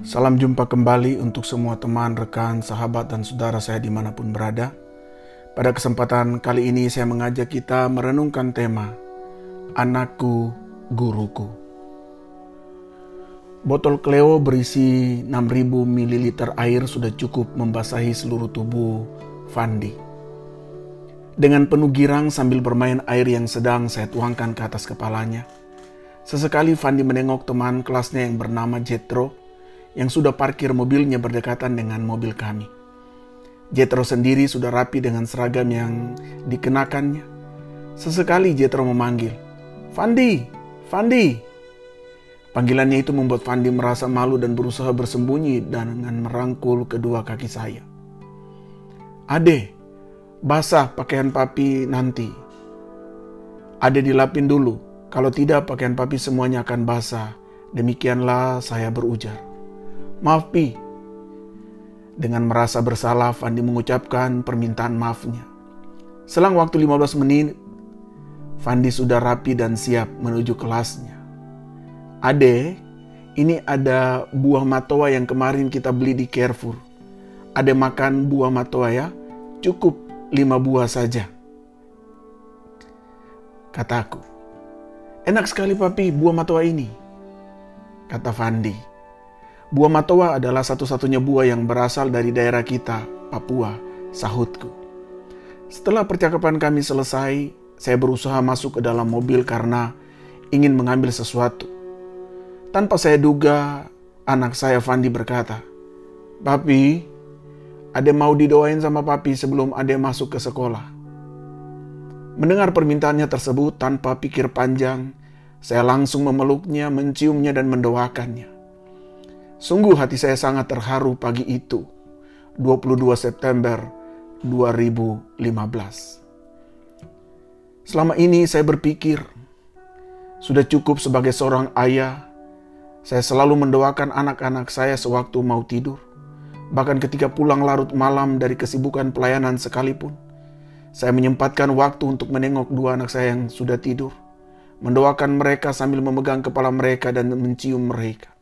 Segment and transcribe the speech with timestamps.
[0.00, 4.72] Salam jumpa kembali untuk semua teman, rekan, sahabat, dan saudara saya di mana pun berada.
[5.52, 8.96] Pada kesempatan kali ini saya mengajak kita merenungkan tema
[9.76, 10.56] Anakku,
[10.96, 11.52] Guruku.
[13.60, 16.26] Botol Cleo berisi 6000 ml
[16.56, 19.04] air sudah cukup membasahi seluruh tubuh
[19.52, 19.92] Fandi.
[21.36, 25.44] Dengan penuh girang sambil bermain air yang sedang saya tuangkan ke atas kepalanya.
[26.24, 29.39] Sesekali Fandi menengok teman kelasnya yang bernama Jetro
[29.98, 32.66] yang sudah parkir mobilnya berdekatan dengan mobil kami.
[33.70, 36.18] Jetro sendiri sudah rapi dengan seragam yang
[36.50, 37.22] dikenakannya.
[37.94, 39.34] Sesekali Jetro memanggil,
[39.94, 40.42] Fandi,
[40.90, 41.38] Fandi.
[42.50, 47.82] Panggilannya itu membuat Fandi merasa malu dan berusaha bersembunyi dengan merangkul kedua kaki saya.
[49.30, 49.70] Ade,
[50.42, 52.26] basah pakaian papi nanti.
[53.78, 54.82] Ade dilapin dulu,
[55.14, 57.38] kalau tidak pakaian papi semuanya akan basah.
[57.70, 59.49] Demikianlah saya berujar.
[60.20, 60.76] Maaf Pi.
[62.20, 65.40] Dengan merasa bersalah, Fandi mengucapkan permintaan maafnya.
[66.28, 67.56] Selang waktu 15 menit,
[68.60, 71.16] Fandi sudah rapi dan siap menuju kelasnya.
[72.20, 72.76] Ade,
[73.40, 76.76] ini ada buah matoa yang kemarin kita beli di Carrefour.
[77.56, 79.08] Ade makan buah matoa ya?
[79.64, 79.96] Cukup
[80.28, 81.32] lima buah saja.
[83.72, 84.20] Kataku.
[85.24, 86.92] Enak sekali papi buah matoa ini.
[88.12, 88.89] Kata Fandi.
[89.70, 93.78] Buah matoa adalah satu-satunya buah yang berasal dari daerah kita, Papua,
[94.10, 94.66] sahutku.
[95.70, 99.94] Setelah percakapan kami selesai, saya berusaha masuk ke dalam mobil karena
[100.50, 101.70] ingin mengambil sesuatu.
[102.74, 103.86] Tanpa saya duga,
[104.26, 105.62] anak saya Fandi berkata,
[106.42, 107.06] Papi,
[107.94, 110.82] Ade mau didoain sama papi sebelum Ade masuk ke sekolah.
[112.34, 115.14] Mendengar permintaannya tersebut tanpa pikir panjang,
[115.62, 118.59] saya langsung memeluknya, menciumnya, dan mendoakannya.
[119.60, 121.84] Sungguh hati saya sangat terharu pagi itu,
[122.56, 123.92] 22 September
[124.40, 125.44] 2015.
[127.84, 129.20] Selama ini saya berpikir,
[130.40, 132.24] sudah cukup sebagai seorang ayah,
[133.04, 136.00] saya selalu mendoakan anak-anak saya sewaktu mau tidur.
[136.72, 140.16] Bahkan ketika pulang larut malam dari kesibukan pelayanan sekalipun,
[140.88, 144.16] saya menyempatkan waktu untuk menengok dua anak saya yang sudah tidur,
[144.80, 148.39] mendoakan mereka sambil memegang kepala mereka dan mencium mereka.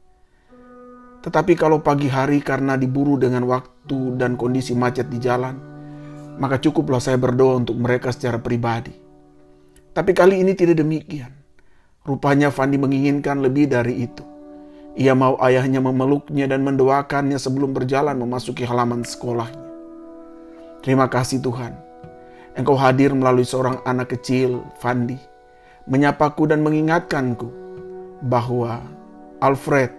[1.19, 5.59] Tetapi kalau pagi hari karena diburu dengan waktu dan kondisi macet di jalan,
[6.39, 8.95] maka cukuplah saya berdoa untuk mereka secara pribadi.
[9.91, 11.35] Tapi kali ini tidak demikian.
[12.07, 14.23] Rupanya Fandi menginginkan lebih dari itu.
[14.95, 19.67] Ia mau ayahnya memeluknya dan mendoakannya sebelum berjalan memasuki halaman sekolahnya.
[20.87, 21.75] Terima kasih Tuhan.
[22.55, 25.19] Engkau hadir melalui seorang anak kecil, Fandi,
[25.91, 27.51] menyapaku dan mengingatkanku
[28.27, 28.83] bahwa
[29.43, 29.98] Alfred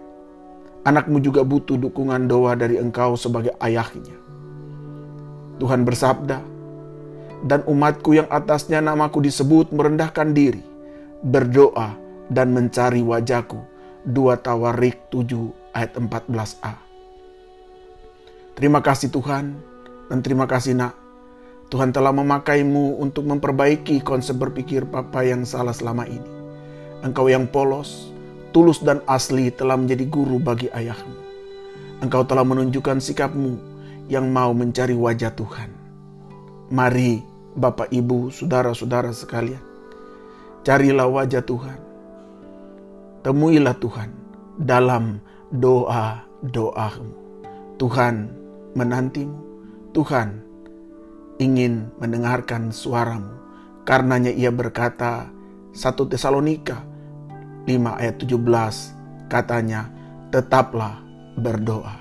[0.83, 4.15] anakmu juga butuh dukungan doa dari engkau sebagai ayahnya.
[5.59, 6.39] Tuhan bersabda,
[7.43, 10.63] dan umatku yang atasnya namaku disebut merendahkan diri,
[11.23, 11.95] berdoa
[12.31, 13.59] dan mencari wajahku.
[14.07, 16.73] 2 Tawarik 7 ayat 14a.
[18.55, 19.59] Terima kasih Tuhan
[20.07, 20.95] dan terima kasih nak.
[21.69, 26.31] Tuhan telah memakaimu untuk memperbaiki konsep berpikir papa yang salah selama ini.
[27.05, 28.09] Engkau yang polos,
[28.49, 31.15] tulus dan asli telah menjadi guru bagi ayahmu.
[31.99, 33.59] Engkau telah menunjukkan sikapmu
[34.07, 35.69] yang mau mencari wajah Tuhan.
[36.71, 37.21] Mari
[37.59, 39.61] Bapak Ibu, Saudara-saudara sekalian,
[40.63, 41.79] carilah wajah Tuhan.
[43.19, 44.09] Temuilah Tuhan
[44.55, 45.19] dalam
[45.51, 47.11] doa-doamu.
[47.75, 48.15] Tuhan
[48.79, 49.39] menantimu.
[49.91, 50.39] Tuhan
[51.41, 53.33] ingin mendengarkan suaramu.
[53.83, 55.27] Karenanya ia berkata,
[55.73, 56.88] satu Tesalonika
[57.67, 59.87] 5 ayat 17 katanya,
[60.29, 60.99] tetaplah
[61.37, 61.95] berdoa.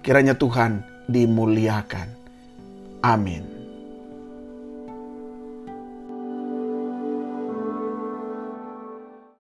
[0.00, 2.08] Kiranya Tuhan dimuliakan.
[3.02, 3.57] Amin.